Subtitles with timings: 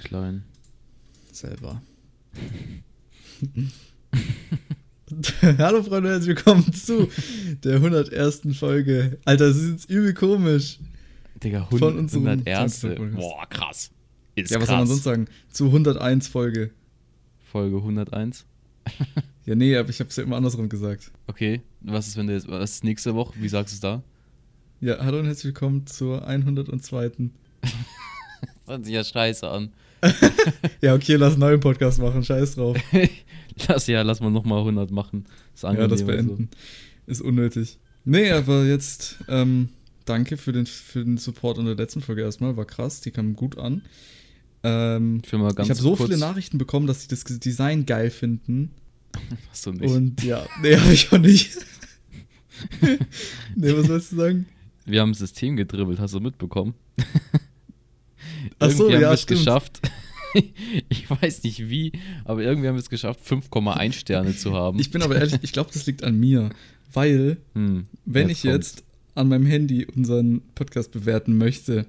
[0.00, 0.44] klein.
[1.30, 1.82] Selber.
[5.58, 7.08] Hallo Freunde, herzlich willkommen zu
[7.62, 8.56] der 101.
[8.58, 9.18] Folge.
[9.24, 10.78] Alter, das ist jetzt übel komisch.
[11.42, 12.80] Digga, Von 100, unserem 101.
[12.80, 13.14] Podcast.
[13.14, 13.90] Boah, krass.
[14.36, 14.68] Ist ja, was krass.
[14.68, 15.26] soll man sonst sagen?
[15.50, 16.70] Zu 101 Folge.
[17.50, 18.46] Folge 101.
[19.46, 21.10] Ja, nee, aber ich hab's ja immer andersrum gesagt.
[21.26, 23.34] Okay, was ist, wenn du jetzt, was ist nächste Woche?
[23.40, 24.02] Wie sagst du es da?
[24.80, 27.10] Ja, hallo und herzlich willkommen zur 102.
[28.42, 29.72] Das hört sich ja scheiße an.
[30.80, 32.78] Ja, okay, lass einen neuen Podcast machen, scheiß drauf.
[33.68, 35.26] lass ja, lass mal nochmal 100 machen.
[35.54, 36.48] Ist Ja, das beenden.
[37.06, 37.78] Ist unnötig.
[38.04, 39.68] Nee, aber jetzt, ähm,
[40.04, 42.56] danke für den, für den Support in der letzten Folge erstmal.
[42.56, 43.82] War krass, die kam gut an.
[44.62, 48.72] Ähm, Ich ich habe so viele Nachrichten bekommen, dass sie das Design geil finden.
[49.50, 49.90] Hast du nicht.
[49.90, 51.58] Und ja, nee, habe ich auch nicht.
[53.56, 54.46] nee, was sollst du sagen?
[54.84, 56.74] Wir haben ein System gedribbelt, hast du mitbekommen?
[58.58, 59.80] Ach so, irgendwie haben ja, wir es geschafft.
[60.88, 61.92] ich weiß nicht wie,
[62.24, 64.78] aber irgendwie haben wir es geschafft, 5,1 Sterne zu haben.
[64.78, 66.50] Ich bin aber ehrlich, ich glaube, das liegt an mir.
[66.92, 71.86] Weil, Hm, wenn ich jetzt an meinem Handy unseren Podcast bewerten möchte,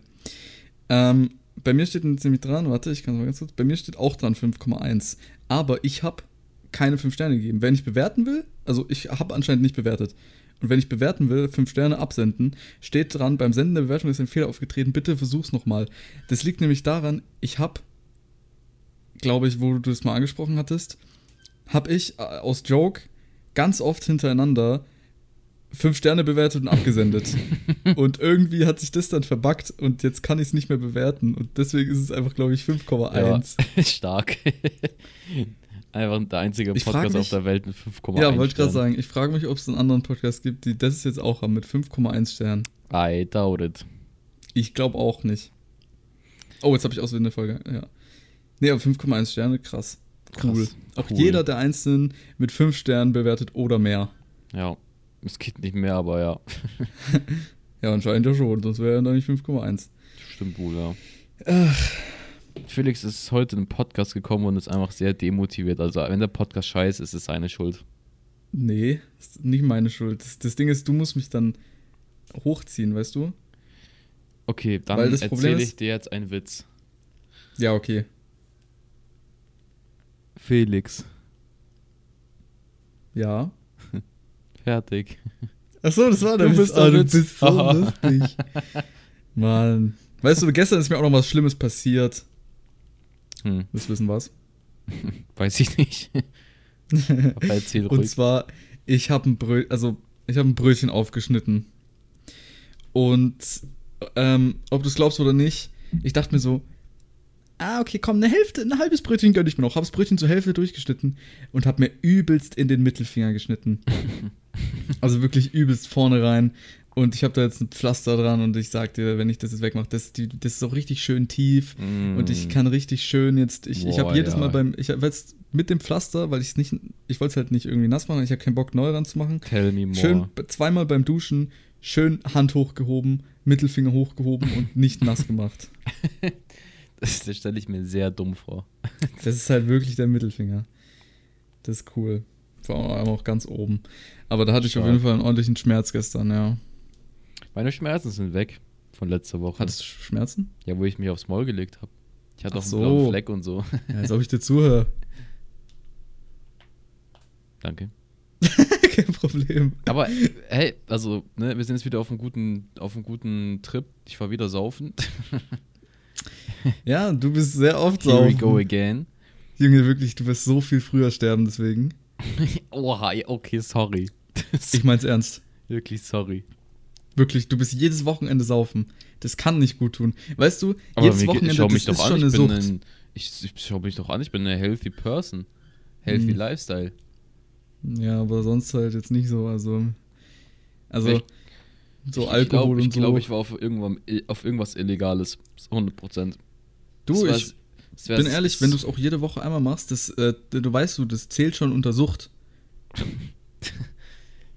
[0.89, 1.31] ähm,
[1.63, 3.97] bei mir steht nämlich dran, warte, ich kann es mal ganz kurz, bei mir steht
[3.97, 5.17] auch dran 5,1.
[5.47, 6.23] Aber ich habe
[6.71, 7.61] keine 5 Sterne gegeben.
[7.61, 10.15] Wenn ich bewerten will, also ich habe anscheinend nicht bewertet.
[10.61, 14.19] Und wenn ich bewerten will, 5 Sterne absenden, steht dran, beim Senden der Bewertung ist
[14.19, 15.87] ein Fehler aufgetreten, bitte versuch's nochmal.
[16.27, 17.81] Das liegt nämlich daran, ich habe,
[19.21, 20.97] glaube ich, wo du das mal angesprochen hattest,
[21.67, 23.01] habe ich äh, aus Joke
[23.53, 24.83] ganz oft hintereinander
[25.73, 27.35] 5 Sterne bewertet und abgesendet.
[27.95, 31.33] und irgendwie hat sich das dann verbuggt und jetzt kann ich es nicht mehr bewerten.
[31.33, 33.55] Und deswegen ist es einfach, glaube ich, 5,1.
[33.75, 34.37] Ja, stark.
[35.93, 38.95] Einfach der einzige Podcast mich- auf der Welt mit 5,1 Ja, wollte ich gerade sagen.
[38.97, 41.65] Ich frage mich, ob es einen anderen Podcast gibt, die das jetzt auch haben mit
[41.65, 42.63] 5,1 Sternen.
[42.93, 43.85] I doubt it.
[44.53, 45.51] Ich glaube auch nicht.
[46.61, 47.59] Oh, jetzt habe ich auswählende Folge.
[47.69, 47.87] Ja.
[48.61, 49.97] Nee, aber 5,1 Sterne, krass.
[50.41, 50.65] Cool.
[50.65, 51.17] Krass, Auch cool.
[51.17, 54.09] jeder der Einzelnen mit 5 Sternen bewertet oder mehr.
[54.53, 54.77] Ja,
[55.25, 56.39] es geht nicht mehr, aber ja.
[57.81, 59.87] Ja, anscheinend ja schon, sonst wäre ja noch nicht 5,1.
[60.35, 60.95] Stimmt wohl, ja.
[61.47, 61.91] Ach,
[62.67, 65.79] Felix ist heute in den Podcast gekommen und ist einfach sehr demotiviert.
[65.79, 67.83] Also, wenn der Podcast scheiße ist, ist es seine Schuld.
[68.51, 70.21] nee, ist nicht meine Schuld.
[70.21, 71.55] Das, das Ding ist, du musst mich dann
[72.43, 73.33] hochziehen, weißt du?
[74.45, 76.65] Okay, dann erzähle ich dir jetzt einen Witz.
[77.57, 78.05] Ja, okay.
[80.43, 81.05] Felix,
[83.13, 83.51] Ja.
[84.63, 85.19] fertig.
[85.83, 86.71] Achso, das war der Du Witz.
[86.71, 87.11] Ah, du Witz.
[87.11, 88.37] bist so lustig.
[89.35, 89.95] Mann.
[90.21, 92.23] Weißt du, gestern ist mir auch noch was Schlimmes passiert.
[93.43, 94.31] Hm, Willst du wissen was?
[95.35, 96.11] weiß ich nicht.
[96.91, 98.09] aber erzähl Und ruhig.
[98.09, 98.47] zwar,
[98.85, 99.97] ich habe ein Brö also
[100.27, 101.65] ich habe ein Brötchen aufgeschnitten.
[102.93, 103.35] Und
[104.15, 105.71] ähm, ob du es glaubst oder nicht,
[106.03, 106.61] ich dachte mir so,
[107.61, 109.75] ah, okay, komm, eine Hälfte, ein halbes Brötchen gönn ich mir noch.
[109.75, 111.17] Hab's Brötchen zur Hälfte durchgeschnitten
[111.51, 113.79] und hab mir übelst in den Mittelfinger geschnitten.
[115.01, 116.53] also wirklich übelst vorne rein.
[116.93, 119.51] Und ich habe da jetzt ein Pflaster dran und ich sag dir, wenn ich das
[119.53, 121.77] jetzt wegmache, das, die, das ist auch richtig schön tief.
[121.77, 122.17] Mm.
[122.17, 124.39] Und ich kann richtig schön jetzt, ich, ich habe jedes ja.
[124.39, 126.75] Mal beim, ich habe jetzt mit dem Pflaster, weil ich es nicht,
[127.07, 129.39] ich wollte es halt nicht irgendwie nass machen, ich habe keinen Bock neu ranzumachen.
[129.39, 129.95] Tell me more.
[129.97, 135.69] Schön zweimal beim Duschen, schön Hand hochgehoben, Mittelfinger hochgehoben und nicht nass gemacht.
[137.01, 138.65] Das, das stelle ich mir sehr dumm vor.
[139.23, 140.65] Das ist halt wirklich der Mittelfinger.
[141.63, 142.23] Das ist cool.
[142.61, 143.81] Vor allem auch ganz oben.
[144.29, 144.93] Aber da hatte ich auf Stark.
[144.93, 146.57] jeden Fall einen ordentlichen Schmerz gestern, ja.
[147.55, 148.61] Meine Schmerzen sind weg
[148.93, 149.59] von letzter Woche.
[149.59, 150.51] Hattest du Schmerzen?
[150.65, 151.91] ja, wo ich mich aufs Maul gelegt habe.
[152.37, 152.79] Ich hatte Ach auch einen so.
[152.79, 153.65] blauen Fleck und so.
[153.87, 154.87] Ja, als ob ich dir zuhöre.
[157.61, 157.89] Danke.
[158.41, 159.73] Kein Problem.
[159.85, 160.07] Aber
[160.49, 163.85] hey, also, ne, wir sind jetzt wieder auf einem guten, auf einem guten Trip.
[164.07, 164.93] Ich war wieder saufen.
[166.85, 168.37] Ja, du bist sehr oft Here we saufen.
[168.39, 169.05] go again.
[169.57, 171.93] Junge, wirklich, du wirst so viel früher sterben, deswegen.
[172.71, 174.09] Oha, okay, sorry.
[174.73, 175.41] Ich mein's ernst.
[175.67, 176.43] wirklich sorry.
[177.15, 178.87] Wirklich, du bist jedes Wochenende saufen.
[179.19, 180.13] Das kann nicht gut tun.
[180.37, 182.69] Weißt du, Aber jedes Wochenende schau mich das doch ist an, schon ich eine Sucht.
[182.71, 182.81] ein,
[183.13, 185.45] ich, ich schau mich doch an, ich bin eine healthy person.
[186.01, 186.37] Healthy Hm.
[186.37, 186.91] Lifestyle.
[187.83, 189.47] Ja, aber sonst halt jetzt nicht so.
[189.47, 189.85] Also,
[190.89, 191.23] also Ich-
[192.11, 192.99] so ich, Alkohol ich glaub, und Ich so.
[192.99, 195.37] glaube, ich war auf, irgendwann, auf irgendwas Illegales.
[195.69, 196.37] 100 Prozent.
[197.05, 197.55] Du, ich
[198.07, 201.05] bin ehrlich, wenn du es auch jede Woche einmal machst, das, äh, du weißt du,
[201.05, 202.29] das zählt schon unter Sucht.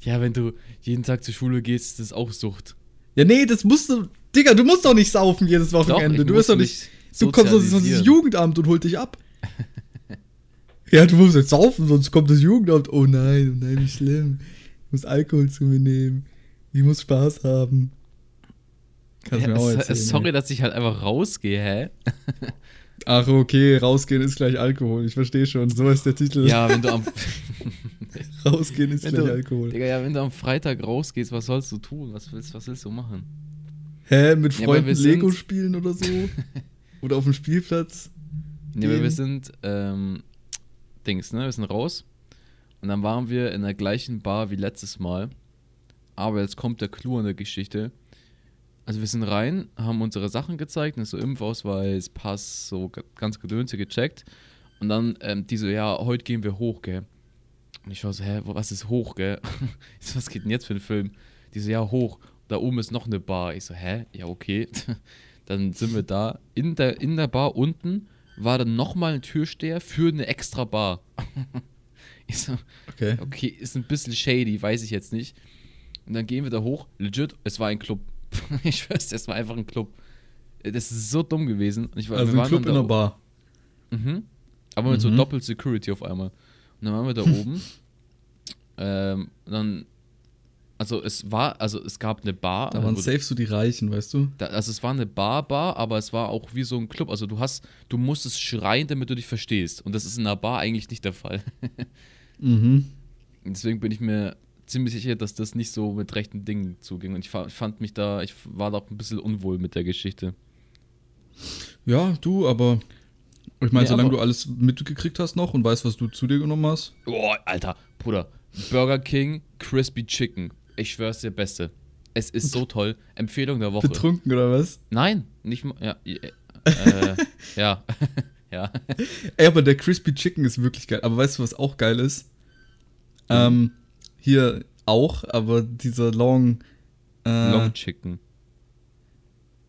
[0.05, 0.53] Ja, wenn du
[0.83, 2.77] jeden Tag zur Schule gehst, ist das auch Sucht.
[3.15, 4.09] Ja, nee, das musst du.
[4.37, 6.21] Digga, du musst doch nicht saufen jedes Wochenende.
[6.21, 6.91] ich du bist doch nicht.
[7.19, 8.05] Du kommst doch sonst ins.
[8.05, 9.17] Jugendamt und holt dich ab.
[10.91, 12.93] ja, du musst jetzt saufen, sonst kommt das Jugendamt.
[12.93, 14.41] Oh nein, oh nein, wie schlimm.
[14.87, 16.27] Ich muss Alkohol zu mir nehmen.
[16.73, 17.93] Ich muss Spaß haben.
[19.25, 19.97] Kannst Ja, mir auch erzählen.
[19.97, 20.33] sorry, ey.
[20.33, 21.89] dass ich halt einfach rausgehe, hä?
[23.07, 25.05] Ach, okay, rausgehen ist gleich Alkohol.
[25.05, 25.69] Ich verstehe schon.
[25.71, 26.47] So ist der Titel.
[26.49, 27.05] Ja, wenn du am.
[28.45, 29.71] rausgehen ist wenn gleich du, Alkohol.
[29.71, 32.13] Digga, ja, wenn du am Freitag rausgehst, was sollst du tun?
[32.13, 33.25] Was willst, was willst du machen?
[34.07, 36.05] Hä, mit Ja, Freunden sind- Lego spielen oder so?
[37.03, 38.11] oder auf dem Spielplatz?
[38.75, 40.23] Nee, aber wir sind, ähm,
[41.07, 41.41] Dings, ne?
[41.45, 42.05] Wir sind raus.
[42.81, 45.31] Und dann waren wir in der gleichen Bar wie letztes Mal.
[46.17, 47.91] Aber jetzt kommt der Clou an der Geschichte.
[48.87, 53.77] Also wir sind rein, haben unsere Sachen gezeigt, ne, so Impfausweis, Pass, so ganz Gedönse
[53.79, 54.25] gecheckt.
[54.81, 57.05] Und dann ähm, die so, ja, heute gehen wir hoch, gell.
[57.85, 59.41] Und ich war so, hä, was ist hoch, gell?
[60.01, 61.13] Ich so, was geht denn jetzt für ein Film?
[61.55, 62.19] Die so, ja, hoch.
[62.49, 63.55] Da oben ist noch eine Bar.
[63.55, 64.05] Ich so, hä?
[64.13, 64.69] Ja, okay.
[65.47, 66.39] Dann sind wir da.
[66.55, 71.01] In der, in der Bar unten war dann nochmal ein Türsteher für eine extra Bar.
[72.27, 72.57] Ich so,
[72.89, 73.17] Okay.
[73.21, 75.37] okay, ist ein bisschen shady, weiß ich jetzt nicht.
[76.07, 76.87] Und dann gehen wir da hoch.
[76.99, 78.01] Legit, es war ein Club.
[78.65, 79.93] Ich schwör's, dir, es war einfach ein Club.
[80.63, 81.89] Das ist so dumm gewesen.
[81.97, 83.19] Ich war, Also wir ein waren Club in der Bar.
[83.91, 84.25] Mhm.
[84.75, 85.17] Aber mit so Mhm.
[85.17, 86.29] Doppel-Security auf einmal.
[86.29, 87.61] Und dann waren wir da oben.
[88.77, 89.87] Ähm, dann,
[90.79, 92.71] also es war, also es gab eine Bar.
[92.71, 94.29] Da waren wo- safe so die Reichen, weißt du?
[94.39, 97.11] da, also es war eine Bar-Bar, aber es war auch wie so ein Club.
[97.11, 99.85] Also du hast, du musstest schreien, damit du dich verstehst.
[99.87, 101.43] Und das ist in einer Bar eigentlich nicht der Fall.
[102.41, 102.87] Mhm.
[103.45, 104.37] Deswegen bin ich mir
[104.67, 107.15] ziemlich sicher, dass das nicht so mit rechten Dingen zuging.
[107.15, 109.85] Und ich fa- fand mich da, ich war da auch ein bisschen unwohl mit der
[109.85, 110.35] Geschichte.
[111.87, 112.81] Ja, du, aber
[113.61, 116.39] ich meine, Nee, solange du alles mitgekriegt hast noch und weißt, was du zu dir
[116.39, 116.93] genommen hast.
[117.05, 118.29] Boah, Alter, Bruder.
[118.71, 120.53] Burger King Crispy Chicken.
[120.77, 121.71] Ich schwör's dir, Beste.
[122.15, 122.97] Es ist so toll.
[123.17, 123.89] Empfehlung der Woche.
[123.89, 124.81] Betrunken oder was?
[124.91, 125.75] Nein, nicht mal.
[125.81, 126.31] Ja, äh,
[127.57, 127.83] ja.
[128.53, 128.73] ja.
[129.37, 131.01] Ey, aber der Crispy Chicken ist wirklich geil.
[131.03, 132.31] Aber weißt du, was auch geil ist?
[133.29, 133.73] Ähm,
[134.25, 136.61] hier auch, aber dieser Long.
[137.27, 138.19] Äh, Long Chicken.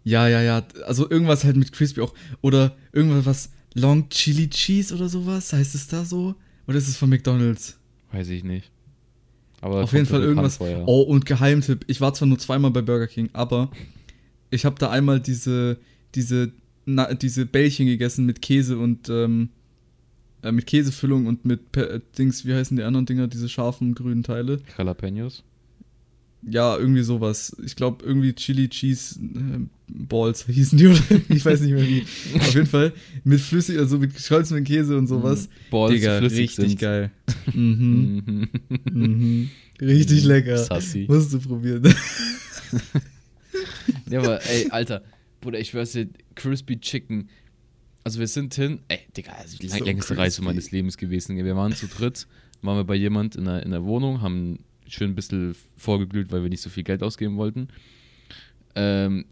[0.06, 0.66] Ja, ja, ja.
[0.86, 2.14] Also irgendwas halt mit Crispy auch.
[2.42, 5.52] Oder irgendwas was Long Chili Cheese oder sowas.
[5.52, 6.36] Heißt es da so?
[6.68, 7.78] Oder ist es von McDonalds?
[8.14, 8.72] Weiß ich nicht.
[9.60, 10.58] Aber Auf jeden Fall irgendwas.
[10.58, 10.84] vor, ja.
[10.86, 11.84] Oh, und Geheimtipp.
[11.88, 13.72] Ich war zwar nur zweimal bei Burger King, aber
[14.52, 15.80] ich habe da einmal diese,
[16.14, 16.54] diese,
[16.86, 19.50] na, diese Bällchen gegessen mit Käse und ähm,
[20.46, 23.96] äh, mit Käsefüllung und mit Pe äh, Dings, wie heißen die anderen Dinger, diese scharfen
[23.96, 24.60] grünen Teile?
[24.78, 25.44] Jalapenos.
[26.48, 27.56] Ja, irgendwie sowas.
[27.66, 32.04] Ich glaube, irgendwie Chili Cheese äh, Balls hießen die oder ich weiß nicht mehr wie.
[32.36, 32.94] Auf jeden Fall
[33.24, 35.50] mit flüssig, also mit gescholzenem Käse und sowas.
[35.72, 36.80] Balls, die Digga, flüssig richtig sind.
[36.80, 37.12] geil.
[37.52, 38.24] Mhm.
[38.26, 38.50] Mhm.
[38.94, 39.50] mhm.
[39.82, 40.58] Richtig lecker.
[40.58, 41.06] Sassy.
[41.10, 41.94] Musst du probieren.
[44.10, 45.04] Ja, aber ey, Alter,
[45.42, 47.30] Bruder, ich schwör's dir, Crispy Chicken.
[48.06, 51.36] Also wir sind hin, ey, Digga, das ist die So längste Reise meines Lebens gewesen.
[51.36, 52.28] Wir waren zu dritt,
[52.62, 56.44] waren wir bei jemand in der, in der Wohnung, haben schön ein bisschen vorgeglüht, weil
[56.44, 57.68] wir nicht so viel Geld ausgeben wollten.
[58.76, 59.26] Ähm,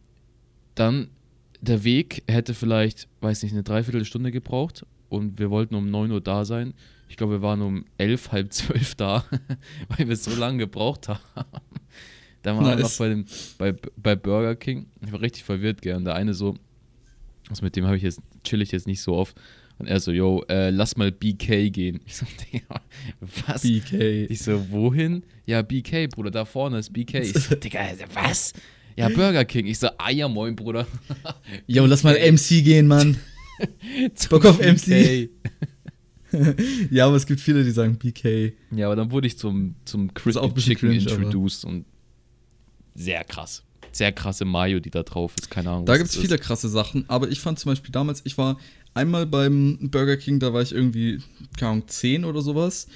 [0.73, 1.09] dann
[1.61, 6.21] der Weg hätte vielleicht, weiß nicht, eine Dreiviertelstunde gebraucht und wir wollten um 9 Uhr
[6.21, 6.73] da sein.
[7.09, 9.23] Ich glaube, wir waren um 11, halb 12 da,
[9.89, 11.19] weil wir so lange gebraucht haben.
[12.41, 12.81] Da waren wir Nice.
[12.81, 13.25] noch bei, dem,
[13.59, 14.87] bei, bei Burger King.
[15.05, 15.85] Ich war richtig verwirrt.
[15.85, 16.57] Und der eine so,
[17.49, 19.35] also mit dem habe ich jetzt, chill ich jetzt nicht so oft.
[19.79, 21.99] Und er so, yo, äh, lass mal BK gehen.
[22.05, 22.81] Ich so, Digga,
[23.47, 23.63] was?
[23.63, 24.27] BK.
[24.29, 25.23] Ich so, wohin?
[25.45, 27.15] Ja, BK, Bruder, da vorne ist BK.
[27.21, 27.81] Ich so, Digga,
[28.13, 28.53] was?
[28.95, 29.65] Ja, Burger King.
[29.65, 30.85] Ich so, ah ja, moin, Bruder.
[31.65, 33.17] Jo, lass mal MC gehen, Mann.
[34.29, 35.29] Bock auf MC?
[36.91, 38.53] ja, aber es gibt viele, die sagen BK.
[38.71, 41.85] Ja, aber dann wurde ich zum, zum Crispy Chicken cringe, aber- introduced und
[42.95, 43.63] sehr krass.
[43.93, 45.49] Sehr krasse Mayo, die da drauf ist.
[45.49, 45.85] Keine Ahnung.
[45.85, 48.57] Da gibt es viele krasse Sachen, aber ich fand zum Beispiel damals, ich war
[48.93, 51.19] einmal beim Burger King, da war ich irgendwie,
[51.57, 52.87] keine Ahnung, 10 oder sowas.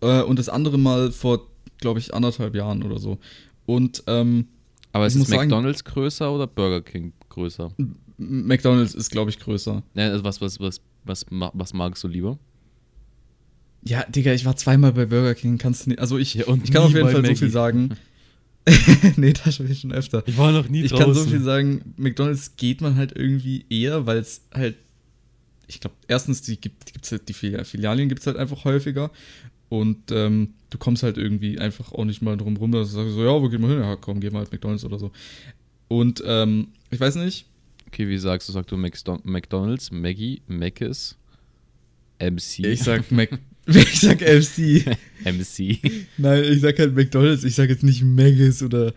[0.00, 1.46] Äh, und das andere Mal vor,
[1.78, 3.18] glaube ich, anderthalb Jahren oder so.
[3.66, 4.48] Und ähm,
[4.92, 7.70] Aber ist es muss sagen- McDonalds größer oder Burger King größer?
[8.16, 9.82] McDonalds ist, glaube ich, größer.
[9.94, 12.38] Ja, also was, was, was, was, was magst du lieber?
[13.82, 16.00] Ja, Digga, ich war zweimal bei Burger King, kannst du nicht.
[16.00, 17.36] Also ich, Ja, ich kann auf jeden Fall so Maggie.
[17.36, 17.90] viel sagen.
[19.16, 20.22] nee, das schon schon öfter.
[20.26, 24.06] Ich war noch nie Ich kann so viel sagen, McDonalds geht man halt irgendwie eher,
[24.06, 24.76] weil es halt,
[25.66, 29.10] ich glaube, erstens, die gibt halt, die Fili- Filialien gibt es halt einfach häufiger
[29.68, 33.14] und ähm, du kommst halt irgendwie einfach auch nicht mal drum rum, dass du sagst
[33.14, 33.80] so, ja, wo gehen wir hin?
[33.80, 35.10] Ja, komm, gehen wir halt McDonalds oder so.
[35.88, 37.46] Und ähm, ich weiß nicht,
[37.92, 38.52] Okay, wie sagst du?
[38.52, 41.16] Sagst du McDo- McDonalds, Maggie, Mc's,
[42.20, 42.60] MC?
[42.64, 43.30] ich sag Mac,
[43.74, 44.84] ich sag FC.
[45.24, 45.78] MC.
[46.18, 48.92] Nein, ich sag halt McDonalds, ich sag jetzt nicht Maggis oder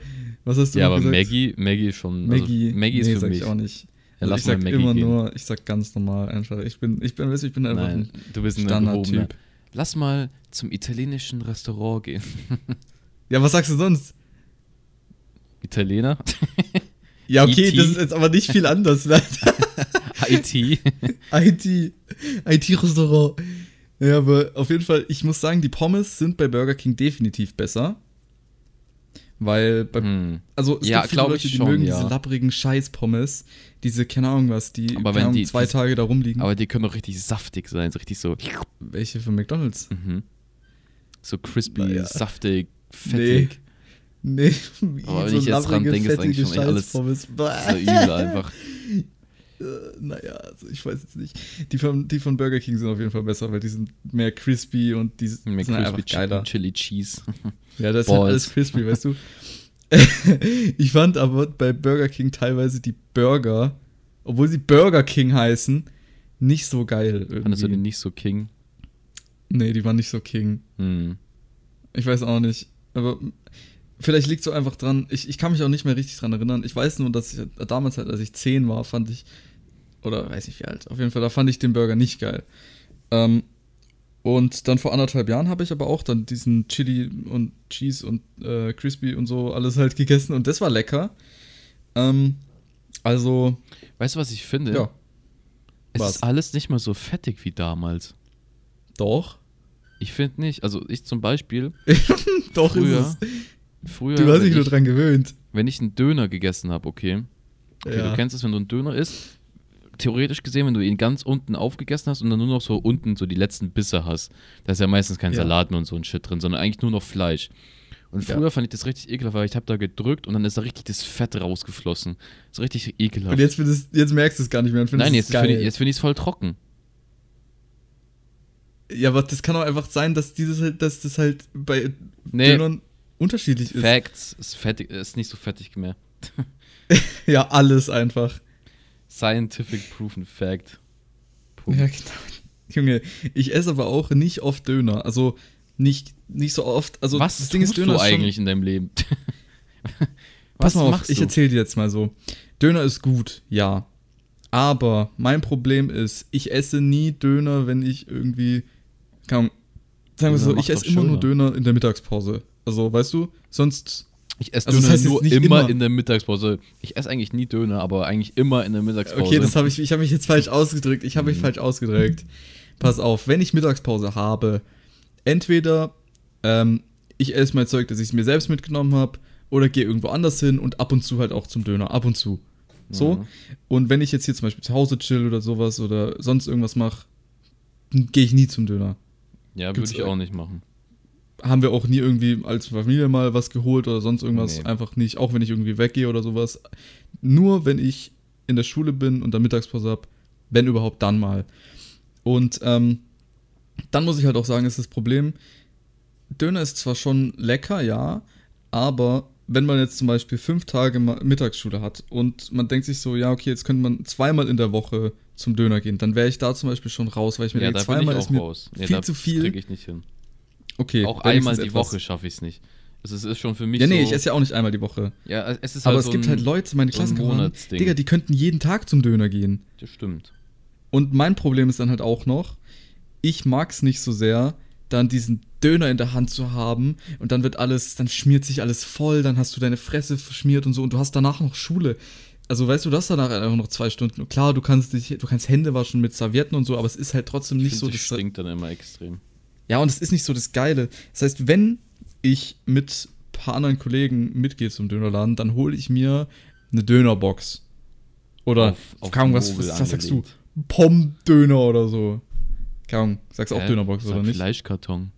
[0.46, 1.16] was hast du ja, aber gesagt?
[1.16, 2.28] Maggie, Maggie ist schon.
[2.28, 3.38] Maggie, also Maggie ist nee, für sag mich.
[3.40, 3.84] ich auch nicht.
[4.20, 5.08] Ja, Also ich sag Maggie immer gehen.
[5.08, 6.60] nur, ich sag ganz normal einfach.
[6.60, 8.66] Ich bin, ich bin, ich bin einfach Nein, ein du bist ein.
[8.66, 9.36] Standardtyp.
[9.74, 12.22] Lass mal zum italienischen Restaurant gehen.
[13.30, 14.14] Ja, was sagst du sonst?
[15.64, 16.18] Italiener?
[17.28, 17.78] Ja, okay, E.T..
[17.78, 19.06] das ist jetzt aber nicht viel anders.
[19.06, 19.20] ne?
[20.30, 20.54] IT.
[20.54, 21.94] IT.
[22.46, 23.42] IT-Restaurant.
[24.04, 27.54] Ja, aber auf jeden Fall, ich muss sagen, die Pommes sind bei Burger King definitiv
[27.56, 27.96] besser.
[29.40, 30.40] Weil, bei, Hm.
[30.56, 31.98] also es Ja, gibt viele Leute, die schon, mögen ja.
[31.98, 33.46] diese lapprigen Scheiß-Pommes.
[33.84, 36.42] Diese, keine Ahnung was, die Aber wenn Ahnung, die- zwei Tage da rumliegen.
[36.42, 38.36] Aber die können doch richtig saftig sein, so richtig so.
[38.80, 39.90] Welche von McDonalds?
[39.90, 40.24] Mhm.
[41.22, 42.06] So crispy, Naja.
[42.06, 43.60] saftig, fettig.
[44.22, 46.92] Nee, wie Aber wenn ich jetzt dran denke, ist eigentlich schon echt alles.
[46.94, 47.06] So
[47.82, 48.52] übel einfach.
[49.64, 51.40] Äh, naja, also ich weiß jetzt nicht.
[51.72, 54.32] Die von, die von Burger King sind auf jeden Fall besser, weil die sind mehr
[54.32, 56.44] crispy und die sind Mehr einfach crispy geiler.
[56.44, 57.22] Chicken, Chili Cheese.
[57.80, 58.30] Ja, das ist halt Balls.
[58.30, 59.16] alles crispy, weißt du.
[60.78, 63.76] ich fand aber bei Burger King teilweise die Burger,
[64.24, 65.86] obwohl sie Burger King heißen,
[66.40, 67.82] nicht so geil Fandest du irgendwie.
[67.82, 68.50] nicht so King?
[69.50, 70.62] Nee, die waren nicht so King.
[70.78, 71.18] Hm.
[71.94, 72.68] Ich weiß auch nicht.
[72.94, 73.20] Aber
[74.00, 75.08] vielleicht liegt es so einfach dran.
[75.10, 76.64] Ich, ich kann mich auch nicht mehr richtig dran erinnern.
[76.64, 79.26] Ich weiß nur, dass ich damals halt, als ich 10 war, fand ich,
[80.04, 82.44] oder weiß nicht wie alt, auf jeden Fall, da fand ich den Burger nicht geil.
[83.12, 83.44] Ähm,
[84.22, 88.22] und dann vor anderthalb Jahren habe ich aber auch dann diesen Chili und Cheese und
[88.42, 91.14] äh, Crispy und so alles halt gegessen und das war lecker.
[91.96, 92.36] Ähm,
[93.04, 93.58] also,
[93.98, 94.74] Weißt du, was ich finde?
[94.74, 94.90] ja,
[95.94, 96.16] es was?
[96.16, 98.16] ist alles nicht mehr so fettig wie damals.
[98.98, 99.38] doch.
[100.00, 100.64] Ich finde nicht.
[100.64, 101.72] Also ich zum Beispiel,
[102.54, 103.18] Doch Früher, ist
[103.86, 104.18] früher.
[104.18, 105.34] Du hast dich nur ich, dran gewöhnt.
[105.54, 107.24] wenn ich einen Döner gegessen habe, okay,
[107.86, 108.10] okay ja.
[108.10, 109.40] du kennst es, wenn du einen Döner isst,
[109.98, 113.16] theoretisch gesehen, wenn du ihn ganz unten aufgegessen hast und dann nur noch so unten
[113.16, 114.32] so die letzten Bisse hast,
[114.64, 115.38] da ist ja meistens kein Ja.
[115.40, 117.50] Salat mehr und so ein Shit drin, sondern eigentlich nur noch Fleisch.
[118.12, 118.36] Und Ja.
[118.36, 120.62] früher fand ich das richtig ekelhaft, weil ich habe da gedrückt und dann ist da
[120.62, 122.18] richtig das Fett rausgeflossen.
[122.52, 123.34] So richtig ekelhaft.
[123.34, 125.40] Und jetzt, findest, jetzt merkst du es gar nicht mehr und findest Nein, es jetzt
[125.42, 126.56] finde ich es find voll trocken.
[128.92, 131.92] Ja, aber das kann auch einfach sein, dass dieses halt, dass das halt bei
[132.32, 132.50] Nee.
[132.52, 132.82] Dönern
[133.18, 133.82] unterschiedlich ist.
[133.82, 135.96] Facts, ist, fettig, ist nicht so fettig mehr.
[137.26, 138.40] Ja, alles einfach.
[139.14, 140.80] Scientific proven fact.
[141.56, 141.80] Punkt.
[141.80, 142.00] Ja, genau.
[142.70, 143.02] Junge,
[143.36, 145.06] ich esse aber auch nicht oft Döner.
[145.06, 145.38] Also
[145.78, 147.02] nicht, nicht so oft.
[147.04, 148.90] Also Was das Ding tust ist, Döner du eigentlich in deinem Leben?
[150.58, 152.16] Pass Was mal auf, ich erzähle dir jetzt mal so.
[152.60, 153.86] Döner ist gut, ja.
[154.50, 158.64] Aber mein Problem ist, ich esse nie Döner, wenn ich irgendwie.
[159.30, 159.52] Ahnung,
[160.16, 161.36] sagen wir so, ich esse immer nur schöner.
[161.52, 162.42] Döner in der Mittagspause.
[162.66, 164.08] Also, weißt du, sonst.
[164.48, 165.70] Ich esse Also das Döner heißt jetzt nur immer, immer.
[165.70, 166.60] in der Mittagspause.
[166.82, 169.24] Ich esse eigentlich nie Döner, aber eigentlich immer in der Mittagspause.
[169.24, 171.04] Okay, das habe ich, ich habe mich jetzt falsch ausgedrückt.
[171.04, 171.42] Ich habe mich Mhm.
[171.42, 172.26] falsch ausgedrückt.
[172.80, 174.62] Pass auf, wenn ich Mittagspause habe,
[175.26, 175.94] entweder
[176.44, 176.82] ähm,
[177.18, 179.20] ich esse mein Zeug, das ich mir selbst mitgenommen habe,
[179.50, 181.92] oder gehe irgendwo anders hin und ab und zu halt auch zum Döner.
[181.92, 182.40] Ab und zu.
[182.90, 183.16] So.
[183.16, 183.28] Mhm.
[183.68, 186.76] Und wenn ich jetzt hier zum Beispiel zu Hause chill oder sowas oder sonst irgendwas
[186.76, 187.06] mache,
[187.92, 188.96] gehe ich nie zum Döner.
[189.56, 190.64] Ja, würde ich auch nicht machen.
[191.44, 194.60] Haben wir auch nie irgendwie als Familie mal was geholt oder sonst irgendwas.
[194.60, 194.66] Nee.
[194.66, 195.18] Einfach nicht.
[195.18, 196.62] Auch wenn ich irgendwie weggehe oder sowas.
[197.22, 198.12] Nur wenn ich
[198.48, 200.02] in der Schule bin und dann Mittagspause habe,
[200.50, 201.46] wenn überhaupt dann mal.
[202.24, 203.00] Und ähm,
[203.92, 205.34] dann muss ich halt auch sagen, ist das Problem,
[206.30, 208.22] Döner ist zwar schon lecker, ja,
[208.72, 213.16] aber wenn man jetzt zum Beispiel fünf Tage Mittagsschule hat und man denkt sich so,
[213.16, 216.38] ja, okay, jetzt könnte man zweimal in der Woche zum Döner gehen, dann wäre ich
[216.38, 218.70] da zum Beispiel schon raus, weil ich mir Ja, denke, zweimal ist mir raus.
[218.76, 219.42] Nee, viel da zu viel.
[219.42, 220.04] krieg ich nicht hin.
[220.78, 221.74] Okay, auch einmal die etwas.
[221.74, 222.62] Woche schaffe ich es nicht.
[223.06, 224.80] Es ist, schon für mich Ja, nee, so, ich esse ja auch nicht einmal die
[224.80, 225.12] Woche.
[225.26, 227.52] ja, es ist Aber halt es so gibt ein, halt Leute, meine so Klassenkameraden.
[227.72, 229.62] Digga, die könnten jeden Tag zum Döner gehen.
[229.80, 230.32] Das stimmt.
[230.90, 232.56] Und mein Problem ist dann halt auch noch,
[233.22, 234.56] ich mag's nicht so sehr,
[234.88, 238.62] dann diesen Döner in der Hand zu haben und dann wird alles, dann schmiert sich
[238.62, 241.56] alles voll, dann hast du deine Fresse verschmiert und so und du hast danach noch
[241.56, 241.98] Schule.
[242.48, 244.22] Also weißt du, hast danach einfach noch zwei Stunden.
[244.22, 246.96] Und Klar, du kannst dich, du kannst Hände waschen mit Servietten und so, aber es
[246.96, 248.18] ist halt trotzdem Ich nicht finde, so das das.
[248.18, 249.20] stinkt dann immer extrem.
[249.68, 250.90] Ja, und es ist nicht so das Geile.
[251.12, 251.80] Das heißt, wenn
[252.22, 256.28] ich mit ein paar anderen Kollegen mitgehe zum Dönerladen, dann hole ich mir
[256.72, 257.66] eine Dönerbox.
[258.46, 258.76] Oder,
[259.12, 260.24] keine Ahnung, was, Nobel was, was sagst du?
[260.68, 262.22] Pommes-Döner oder so.
[262.92, 263.66] Ahnung, sagst du auch?
[263.66, 264.36] Dönerbox oder nicht?
[264.36, 265.12] Fleischkarton.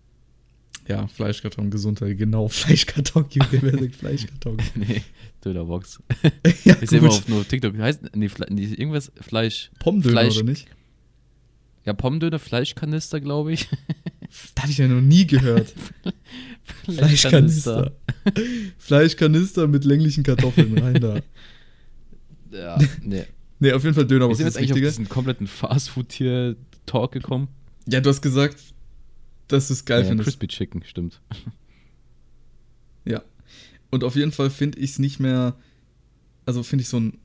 [0.88, 2.48] Ja, Fleischkarton, Gesundheit, genau.
[2.48, 4.56] Fleischkarton, Junge, wer sagt Fleischkarton?
[4.76, 5.02] nee,
[5.44, 6.00] Dönerbox.
[6.64, 7.76] ja, Ich sehe immer auf nur TikTok.
[7.76, 8.30] Heißt, nee,
[8.76, 9.70] irgendwas Fleisch.
[9.78, 10.68] Pommdöner Fleisch- oder nicht?
[11.84, 13.68] Ja, Pommdöner, Fleischkanister, glaube ich.
[14.54, 15.72] Das habe ich ja noch nie gehört.
[16.84, 17.92] Fleischkanister.
[18.78, 21.20] Fleischkanister mit länglichen Kartoffeln rein da.
[22.50, 23.24] Ja, nee.
[23.58, 24.90] Nee, auf jeden Fall Wir Dönerbox sind ist jetzt eigentlich auf wichtiger.
[24.90, 27.48] diesen kompletten Fastfood-Tier-Talk gekommen.
[27.86, 28.58] Ja, du hast gesagt,
[29.48, 30.26] dass du es geil ja, findest.
[30.28, 31.20] Crispy Chicken, stimmt.
[33.04, 33.22] Ja.
[33.90, 35.56] Und auf jeden Fall finde ich es nicht mehr,
[36.44, 37.18] also finde ich so ein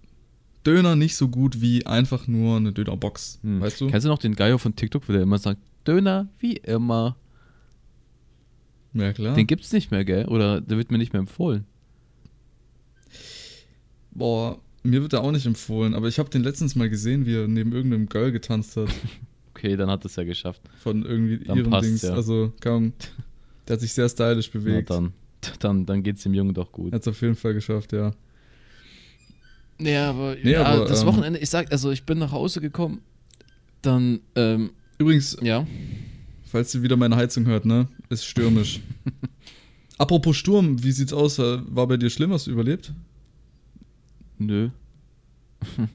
[0.66, 3.40] Döner nicht so gut wie einfach nur eine Dönerbox.
[3.42, 3.62] Hm.
[3.62, 3.88] Weißt du?
[3.88, 7.18] Kennst du noch den Geier von TikTok, wo der immer sagt, Döner wie immer?
[8.94, 9.36] Ja, klar.
[9.36, 10.26] Den gibt's nicht mehr, gell?
[10.26, 11.66] Oder der wird mir nicht mehr empfohlen.
[14.12, 17.36] Boah, mir wird er auch nicht empfohlen, aber ich habe den letztens mal gesehen, wie
[17.36, 18.90] er neben irgendeinem Girl getanzt hat.
[19.54, 20.62] Okay, dann hat es ja geschafft.
[20.80, 22.02] Von irgendwie Dann ihrem passt's, Dings.
[22.04, 22.14] ja.
[22.14, 22.94] Also, kaum.
[23.68, 24.90] Der hat sich sehr stylisch Na bewegt.
[24.90, 25.14] dann,
[25.60, 26.92] dann, dann geht's dem Jungen doch gut.
[26.94, 28.12] Hat es auf jeden Fall geschafft, ja.
[29.78, 32.60] Nee, aber, Nee, ja, aber, das ähm, Wochenende, ich sag, also ich bin nach Hause
[32.60, 33.02] gekommen,
[33.84, 34.72] dann, ähm,
[35.02, 35.66] Übrigens, ja,
[36.44, 37.88] falls ihr wieder meine Heizung hört, ne?
[38.10, 38.82] Ist stürmisch.
[39.98, 41.40] Apropos Sturm, wie sieht's aus?
[41.40, 42.32] War bei dir schlimm?
[42.32, 42.94] Hast du überlebt?
[44.38, 44.70] nö.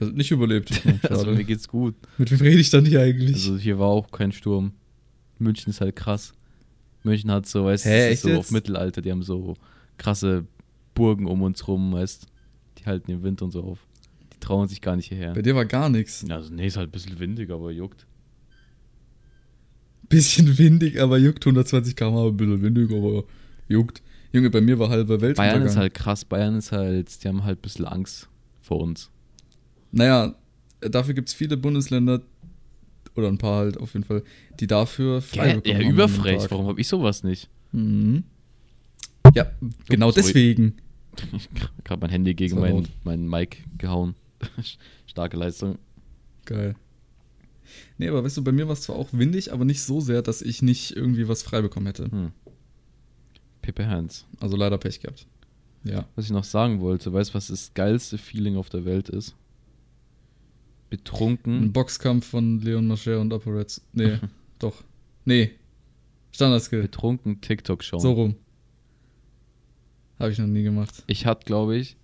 [0.00, 0.70] Also nicht überlebt.
[1.10, 1.94] Also mir geht's gut.
[2.16, 3.34] Mit wem rede ich dann hier eigentlich?
[3.34, 4.72] Also hier war auch kein Sturm.
[5.38, 6.32] München ist halt krass.
[7.02, 8.38] München hat so, weißt du, so jetzt?
[8.38, 9.56] auf Mittelalter, die haben so
[9.98, 10.46] krasse
[10.94, 12.26] Burgen um uns rum, weißt
[12.78, 13.78] Die halten den Wind und so auf.
[14.32, 15.34] Die trauen sich gar nicht hierher.
[15.34, 16.24] bei dir war gar nichts.
[16.30, 18.06] Also nee, ist halt ein bisschen windig, aber juckt.
[20.10, 23.24] Bisschen windig, aber juckt 120 km ein bisschen windig, aber
[23.68, 24.02] juckt.
[24.32, 25.60] Junge, bei mir war halber Weltuntergang.
[25.60, 28.28] Bayern ist halt krass, Bayern ist halt, die haben halt ein bisschen Angst
[28.60, 29.10] vor uns.
[29.90, 30.34] Naja,
[30.80, 32.20] dafür gibt es viele Bundesländer,
[33.16, 34.22] oder ein paar halt auf jeden Fall,
[34.58, 37.48] die dafür frei Ja, ja überfrech, warum habe ich sowas nicht?
[37.72, 38.24] Mhm.
[39.34, 39.50] Ja,
[39.88, 40.26] genau sorry.
[40.26, 40.76] deswegen.
[41.32, 44.14] Ich hab gerade mein Handy gegen meinen mein Mic gehauen.
[45.06, 45.76] Starke Leistung.
[46.46, 46.76] Geil.
[47.98, 50.22] Nee, aber weißt du, bei mir war es zwar auch windig, aber nicht so sehr,
[50.22, 52.10] dass ich nicht irgendwie was frei bekommen hätte.
[52.10, 52.32] Hm.
[53.62, 54.26] Pepe Hans.
[54.38, 55.26] Also leider Pech gehabt.
[55.84, 56.06] Ja.
[56.14, 59.30] Was ich noch sagen wollte, weißt du, was das geilste Feeling auf der Welt ist?
[59.30, 61.72] Ein Betrunken.
[61.72, 63.80] Boxkampf von Leon Mascher und Aporetz.
[63.92, 64.18] Nee,
[64.58, 64.82] doch.
[65.24, 65.52] Nee.
[66.32, 66.82] Standardskill.
[66.82, 68.00] Betrunken TikTok schauen.
[68.00, 68.36] So rum.
[70.18, 71.02] Habe ich noch nie gemacht.
[71.06, 71.96] Ich hatte, glaube ich,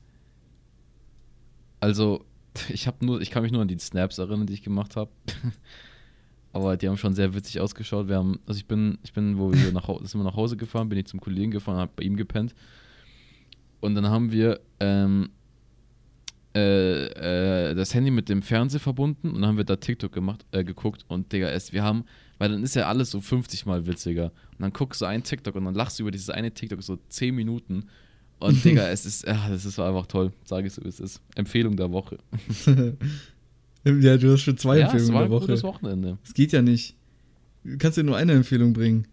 [1.81, 2.25] also
[2.69, 5.11] ich habe nur, ich kann mich nur an die Snaps erinnern, die ich gemacht habe.
[6.53, 8.09] Aber die haben schon sehr witzig ausgeschaut.
[8.09, 10.89] Wir haben, also ich bin, ich bin, wo wir nach sind wir nach Hause gefahren,
[10.89, 12.55] bin ich zum Kollegen gefahren, habe bei ihm gepennt.
[13.81, 15.29] Und dann haben wir ähm,
[16.57, 20.47] äh, äh, das Handy mit dem Fernseher verbunden und dann haben wir da TikTok gemacht,
[20.53, 22.05] äh, geguckt und Digga, es, wir haben,
[22.39, 24.33] weil dann ist ja alles so 50 mal witziger.
[24.53, 26.97] Und dann guckst du einen TikTok und dann lachst du über dieses eine TikTok so
[27.11, 27.89] 10 Minuten.
[28.39, 31.21] Und Digga, es ist, ja, das ist einfach toll, sage ich so, wie es ist.
[31.35, 32.19] Empfehlung der Woche.
[33.85, 35.75] ja, du hast schon zwei ja, es Empfehlungen war der ein gutes Woche.
[35.75, 36.19] Wochenende.
[36.25, 36.97] Es geht ja nicht.
[37.65, 39.09] Du kannst dir nur eine Empfehlung bringen.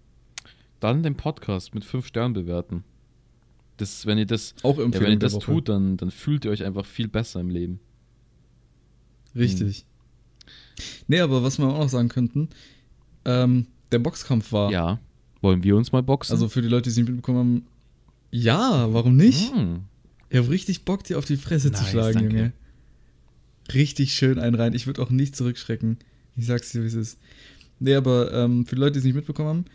[0.80, 2.84] Dann den Podcast mit 5 Sternen bewerten.
[3.78, 5.46] Das, wenn ihr das, Auch ja, wenn ihr das Woche.
[5.46, 7.80] tut, dann, dann fühlt ihr euch einfach viel besser im Leben.
[9.36, 9.86] Richtig.
[11.08, 12.50] Nee, aber was wir auch noch sagen könnten,
[13.26, 14.72] ähm, der Boxkampf war.
[14.72, 15.00] Ja.
[15.42, 16.34] Wollen wir uns mal boxen?
[16.34, 17.66] Also für die Leute, die es nicht mitbekommen haben,
[18.34, 19.54] ja, warum nicht?
[19.54, 19.82] Hm.
[20.30, 22.36] Ich habe richtig Bock, dir auf die Fresse zu Nice, schlagen, danke.
[22.38, 22.54] Junge.
[23.74, 24.74] Richtig schön einen rein.
[24.74, 25.98] Ich würde auch nicht zurückschrecken.
[26.36, 27.18] Ich sag's dir, wie es ist.
[27.80, 29.66] Nee, aber ähm, für die Leute, die es nicht mitbekommen haben,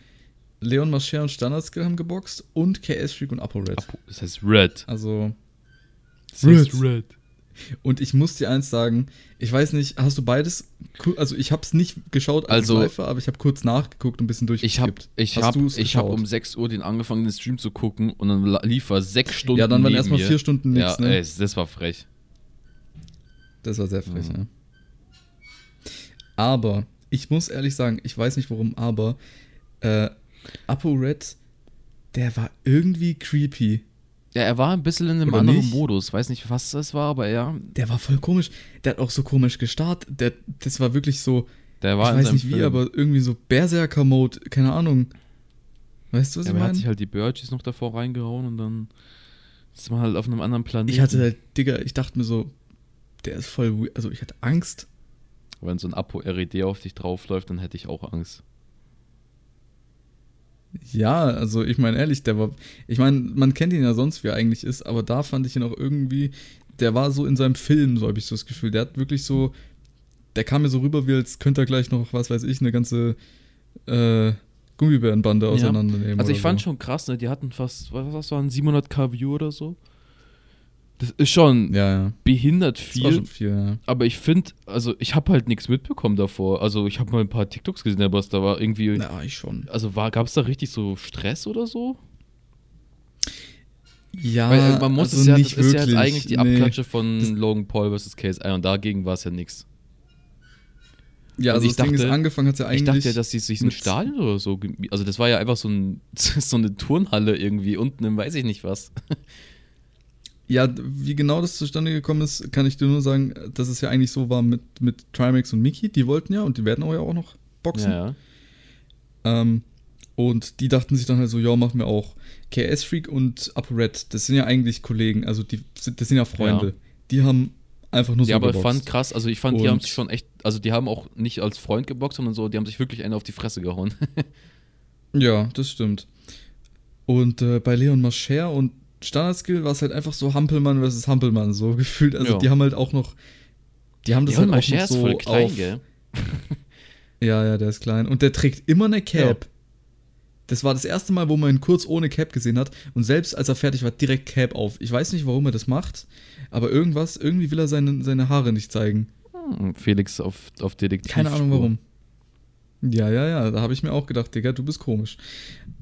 [0.61, 3.79] Leon Mascher und Standardskill haben geboxt und KS Freak und ApoRed.
[3.79, 4.85] Apo- Das heißt Red.
[4.89, 5.33] Also,
[6.33, 7.05] Das heißt Red.
[7.83, 9.07] Und ich muss dir eins sagen,
[9.39, 10.69] ich weiß nicht, hast du beides,
[11.17, 14.25] also ich hab's nicht geschaut, als Also- es live aber ich habe kurz nachgeguckt und
[14.25, 17.59] ein bisschen Ich habe ich hab, ich hab um 6 Uhr den angefangen, den Stream
[17.59, 19.59] zu gucken und dann lief er sechs Stunden.
[19.61, 20.27] Ja, dann waren erstmal mir.
[20.27, 21.17] vier Stunden Ja, nichts, ne?
[21.17, 22.07] ey, das war frech.
[23.63, 24.35] Das war sehr frech, Mhm.
[24.37, 24.47] ja.
[26.37, 29.17] Aber, ich muss ehrlich sagen, ich weiß nicht warum, aber
[29.81, 30.09] äh,
[30.67, 31.37] ApoRed,
[32.15, 33.83] der war irgendwie creepy.
[34.39, 35.75] Ja, er war ein bisschen in einem Oder anderen nicht?
[35.75, 36.13] Modus.
[36.13, 38.51] Weiß nicht, was das war, aber ja, Der war voll komisch.
[38.85, 40.09] Der hat auch so komisch gestartet.
[40.21, 41.49] Der, das war wirklich so,
[41.83, 42.65] der war ich weiß nicht wie, Film.
[42.65, 45.09] aber irgendwie so Berserker-Mode, keine Ahnung.
[46.13, 46.77] Weißt du, was ja, ich aber er hat meine?
[46.77, 48.89] sich halt die Birchies noch davor reingehauen und dann
[49.75, 50.95] ist man halt auf einem anderen Planeten.
[50.95, 52.49] Ich hatte halt, Digga, ich dachte mir so,
[53.25, 54.87] der ist voll, also ich hatte Angst.
[55.61, 58.45] Wenn so ein Apo-RED auf dich draufläuft, dann hätte ich auch Angst.
[60.93, 62.51] Ja, also ich meine ehrlich, der war,
[62.87, 65.57] ich meine, man kennt ihn ja sonst, wie er eigentlich ist, aber da fand ich
[65.57, 66.31] ihn auch irgendwie,
[66.79, 68.71] der war so in seinem Film, so habe ich so das Gefühl.
[68.71, 69.53] Der hat wirklich so,
[70.37, 72.71] der kam mir so rüber, wie als könnte er gleich noch, was weiß ich, eine
[72.73, 73.17] ganze
[73.87, 74.33] äh,
[74.77, 75.53] Gummibärenbande Ja.
[75.53, 76.21] auseinandernehmen.
[76.21, 76.65] Also ich fand so.
[76.65, 77.19] schon krass, ne?
[77.19, 79.77] Die hatten fast, was, was waren 700k View oder so?
[80.99, 82.13] Das ist schon Ja, ja.
[82.25, 83.13] behindert viel.
[83.13, 83.79] schon viel, ja.
[83.87, 86.61] Aber ich finde, also ich habe halt nichts mitbekommen davor.
[86.61, 89.35] Also ich habe mal ein paar TikToks gesehen, aber es da war irgendwie, Na, ich
[89.35, 89.69] schon.
[89.69, 91.97] also gab es da richtig so Stress oder so?
[94.21, 96.27] Ja, Weil äh, man muss also es ja, das nicht ist ja jetzt wirklich, eigentlich
[96.27, 96.55] die nee.
[96.57, 98.17] Abklatsche von Das- Logan Paul vs.
[98.17, 99.67] KSI und dagegen war es ja nichts.
[101.41, 102.81] Ja, also Und ich das Ding ist, dachte- angefangen hat ja eigentlich.
[102.81, 104.59] Ich dachte ja, dass sie sich ein Stadion oder so,
[104.91, 108.45] also das war ja einfach so, ein, so eine Turnhalle irgendwie unten im weiß ich
[108.45, 108.91] nicht was.
[110.49, 113.91] Ja, wie genau das zustande gekommen ist, kann ich dir nur sagen, dass es ja
[113.91, 115.91] eigentlich so war mit, mit Trimax und Miki.
[115.91, 117.91] Die wollten ja und die werden auch ja auch noch boxen.
[117.91, 118.15] Ja, ja.
[119.25, 119.63] Ähm,
[120.15, 122.17] und die dachten sich dann halt so, ja, machen wir auch.
[122.51, 126.25] KS Freak und ApoRed, das sind ja eigentlich Kollegen, also die, sind- das sind ja
[126.25, 126.67] Freunde.
[126.69, 126.73] Ja.
[127.11, 127.53] die haben
[127.91, 129.93] einfach nur so Ja, aber ich fand krass, also ich fand, die haben Und- sich
[129.93, 132.79] schon echt, also die haben auch nicht als Freund geboxt, sondern so, die haben sich
[132.79, 133.93] wirklich einen auf die Fresse gehauen.
[135.15, 136.07] Ja, das stimmt.
[137.07, 141.53] Und äh, bei Leon Mascher und Standard-Skill war es halt einfach so Hampelmann versus Hampelmann,
[141.53, 142.17] so gefühlt.
[142.17, 142.39] Also Ja.
[142.39, 143.15] die haben halt auch noch.
[144.07, 145.81] Die haben das Leon halt auch noch so voll klein, auf, gell?
[147.21, 148.07] Ja, ja, der ist klein.
[148.07, 149.47] Und der trägt immer eine Cap.
[150.47, 152.71] Das war das erste Mal, wo man ihn kurz ohne Cap gesehen hat.
[152.95, 154.77] Und selbst als er fertig war, direkt Cap auf.
[154.81, 156.07] Ich weiß nicht, warum er das macht,
[156.51, 159.09] aber irgendwas, irgendwie will er seine, seine Haare nicht zeigen.
[159.59, 161.13] Hm, Felix auf, auf Detektiv.
[161.13, 161.79] Keine Ahnung warum.
[162.81, 165.19] Ja, ja, ja, da habe ich mir auch gedacht, Digga, du bist komisch.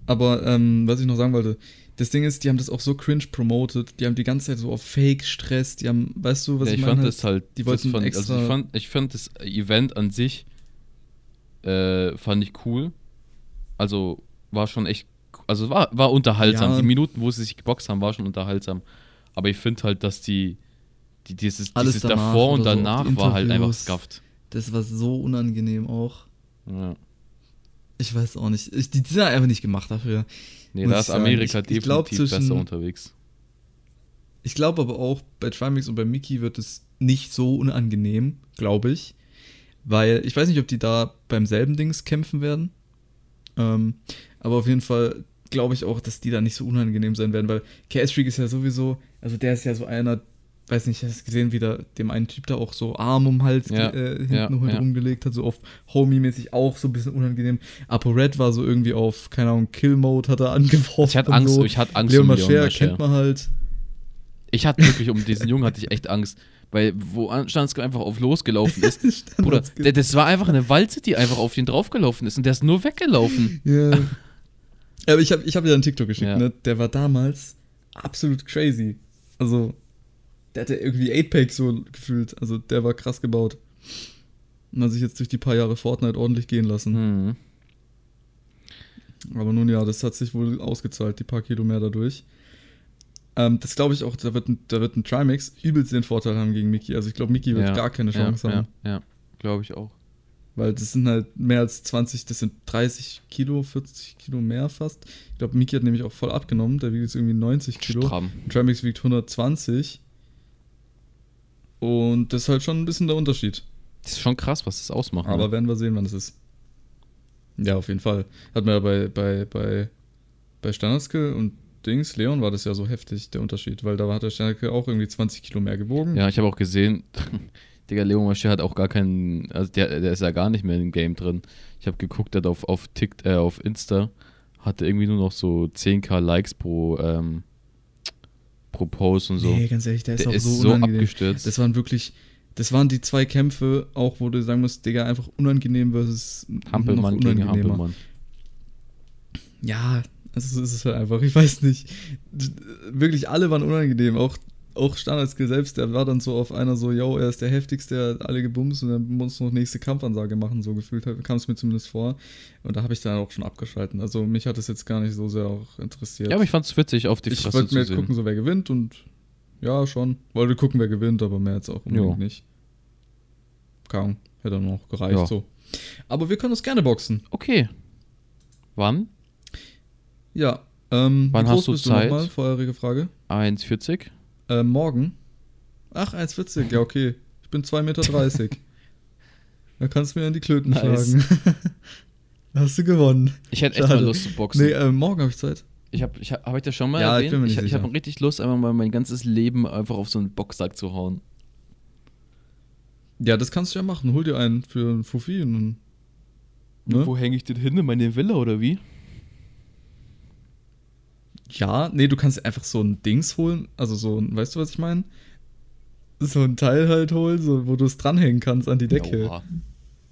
[0.07, 1.59] Aber ähm, was ich noch sagen wollte,
[1.97, 4.59] das Ding ist, die haben das auch so cringe promoted, die haben die ganze Zeit
[4.59, 6.97] so auf Fake-Stress, die haben, weißt du, was ja, ich ich meine?
[6.97, 10.11] fand das halt, die wollten fand, extra- also ich fand, ich fand das Event an
[10.11, 10.45] sich,
[11.63, 12.93] äh, fand ich cool.
[13.79, 15.07] Also war schon echt,
[15.47, 16.73] also war, war unterhaltsam.
[16.73, 16.77] Ja.
[16.81, 18.83] Die Minuten, wo sie sich geboxt haben, war schon unterhaltsam.
[19.35, 20.57] Aber ich finde halt, dass die,
[21.27, 24.23] die dieses, Alles dieses davor und so, danach die war halt einfach skafft.
[24.51, 26.27] Das war so unangenehm auch.
[26.71, 26.95] Ja.
[27.99, 28.75] Ich weiß auch nicht.
[28.75, 30.25] Ich, die, sind einfach nicht gemacht dafür.
[30.73, 31.11] Nee, da ist.
[31.11, 33.13] Amerika Ich- ich glaub, definitiv zwischen- besser unterwegs.
[34.43, 38.91] Ich glaube aber auch, bei Trimix und bei Mickey wird es nicht so unangenehm, glaube
[38.91, 39.15] ich.
[39.85, 42.71] Weil ich weiß nicht, ob die da beim selben Dings kämpfen werden.
[43.57, 43.95] Ähm,
[44.41, 47.49] aber auf jeden Fall glaube ich auch, dass die da nicht so unangenehm sein werden,
[47.49, 50.21] weil KS Freak ist ja sowieso, also der ist ja so einer,
[50.69, 53.39] weiß nicht, hast du gesehen, wie da dem einen Typ da auch so Arm um
[53.39, 54.79] den Hals Ja, äh, hinten ja, ja.
[54.79, 55.59] rumgelegt hat, so auf
[55.95, 57.61] Homie-mäßig auch so ein bisschen unangenehm.
[57.87, 61.11] Apo Red war so irgendwie auf, keine Ahnung, Kill-Mode hat er angeworfen.
[61.11, 61.65] Ich hatte Angst, so.
[61.65, 62.87] ich hatte Angst Leon um Leon Mascher Mascher.
[62.87, 63.49] kennt man halt.
[64.51, 66.39] Ich hatte wirklich um diesen Jungen hatte ich echt Angst,
[66.71, 69.37] weil wo Standard einfach auf losgelaufen ist.
[69.37, 72.53] Bruder, der, das war einfach eine Walze, die einfach auf den draufgelaufen ist und der
[72.53, 73.61] ist nur weggelaufen.
[73.65, 73.91] Ja.
[75.09, 76.53] Aber ich habe ich hab dir einen TikTok geschickt, ne?
[76.65, 77.55] Der war damals
[77.95, 78.97] absolut crazy.
[79.39, 79.75] Also,
[80.57, 82.41] der hatte irgendwie 8-Pack so gefühlt.
[82.41, 83.59] Also, der war krass gebaut.
[84.73, 86.95] Und hat sich jetzt durch die paar Jahre Fortnite ordentlich gehen lassen.
[86.95, 87.37] Hm.
[89.35, 92.25] Aber nun ja, das hat sich wohl ausgezahlt, die paar Kilo mehr dadurch.
[93.37, 96.37] Ähm, das glaube ich auch, da wird, ein, da wird ein Trimax übelst den Vorteil
[96.37, 96.95] haben gegen Mickey.
[96.95, 98.69] Also, ich glaube, Mickey wird Ja, gar keine Chance ja, haben.
[98.83, 99.03] Ja, ja
[99.39, 99.91] glaube ich auch.
[100.55, 105.05] Weil das sind halt mehr als 20, das sind 30 Kilo, 40 Kilo mehr fast.
[105.33, 108.01] Ich glaube, Miki hat nämlich auch voll abgenommen, der wiegt jetzt irgendwie 90 Kilo.
[108.07, 108.33] Stramm.
[108.49, 110.01] Tramix wiegt 120.
[111.79, 113.63] Und das ist halt schon ein bisschen der Unterschied.
[114.03, 115.29] Das ist schon krass, was das ausmacht.
[115.29, 115.53] Aber ne?
[115.53, 116.39] werden wir sehen, wann das ist.
[117.59, 118.25] Ja, auf jeden Fall.
[118.55, 119.89] Hat man ja bei, bei, bei,
[120.63, 121.53] bei Standardskill und
[121.85, 123.85] Dings, Leon, war das ja so heftig, der Unterschied.
[123.85, 126.17] Weil da hat der Standardskill auch irgendwie 20 Kilo mehr gewogen.
[126.17, 127.05] Ja, ich habe auch gesehen,
[127.91, 130.77] Digga, Leon Mascher hat auch gar keinen, also der, der ist ja gar nicht mehr
[130.77, 131.43] im Game drin.
[131.81, 134.11] Ich habe geguckt, der hat auf, auf, Tick, äh, auf Insta,
[134.61, 137.45] hatte irgendwie nur noch so 10k Likes pro, ähm,
[138.77, 139.55] pro Post und so.
[139.55, 140.97] Nee, ganz ehrlich, der ist der auch ist so, so unangenehm.
[140.97, 141.47] abgestürzt.
[141.47, 142.13] Das waren wirklich,
[142.55, 147.15] das waren die zwei Kämpfe, auch wo du sagen musst, Digga, einfach unangenehm versus Hampelmann
[147.17, 147.47] noch gegen.
[147.47, 147.95] Hampelmann.
[149.63, 150.03] Ja,
[150.35, 151.89] also so ist es halt einfach, ich weiß nicht.
[152.91, 154.37] Wirklich alle waren unangenehm, auch,
[154.77, 157.95] auch Standardskill selbst, der war dann so auf einer so, yo, er ist der heftigste,
[157.97, 161.37] er hat alle gebumst und dann muss noch nächste Kampfansage machen, so gefühlt hat- kam
[161.37, 162.17] es mir zumindest vor.
[162.63, 164.01] Und da habe ich dann auch schon abgeschalten.
[164.01, 166.31] Also mich hat es jetzt gar nicht so sehr auch interessiert.
[166.31, 168.35] Ja, aber ich fand's witzig, auf die ich Fresse wollte mir jetzt gucken, so wer
[168.35, 168.95] gewinnt und
[169.61, 170.17] ja, schon.
[170.35, 172.15] Wollte gucken, wer gewinnt, aber mehr jetzt auch unbedingt Jo.
[172.17, 172.45] nicht.
[173.93, 175.27] Ahnung, hätte dann noch gereicht Ja.
[175.27, 175.45] so.
[176.09, 177.23] Aber wir können uns gerne boxen.
[177.31, 177.69] Okay.
[178.75, 179.09] Wann?
[180.35, 180.61] Ja.
[180.91, 182.11] Ähm, Wann hast du bist Zeit?
[182.11, 182.29] Du nochmal?
[182.29, 183.09] Vorherige Frage.
[183.29, 184.07] 1,40?
[184.49, 185.15] Äh, morgen.
[185.93, 186.73] Ach, 1,40.
[186.73, 187.15] Ja, okay.
[187.43, 188.03] Ich bin 2,30 Meter.
[189.79, 191.11] da kannst du mir an die Klöten Nice.
[191.11, 191.25] schlagen.
[192.55, 193.35] Hast du gewonnen.
[193.51, 194.01] Ich hätte echt Schade.
[194.01, 194.65] mal Lust zu boxen.
[194.65, 195.65] Nee, äh, morgen habe ich Zeit.
[195.91, 197.31] Ich habe, ich hab, hab ich das schon mal Ja, ich erwähnt?
[197.33, 200.09] bin mir nicht ich, ich habe richtig Lust, einfach mal mein ganzes Leben einfach auf
[200.09, 201.21] so einen Boxsack zu hauen.
[203.19, 204.13] Ja, das kannst du ja machen.
[204.13, 205.77] Hol dir einen für einen Fuffi und.
[206.87, 207.07] Ne?
[207.07, 207.77] Wo hänge ich den hin?
[207.77, 208.79] In meine Villa oder wie?
[211.51, 213.69] Ja, nee, du kannst einfach so ein Dings holen.
[213.77, 215.05] Also so ein, weißt du, was ich meine?
[216.19, 219.27] So ein Teil halt holen, so, wo du es dranhängen kannst an die Decke.
[219.27, 219.43] Oha.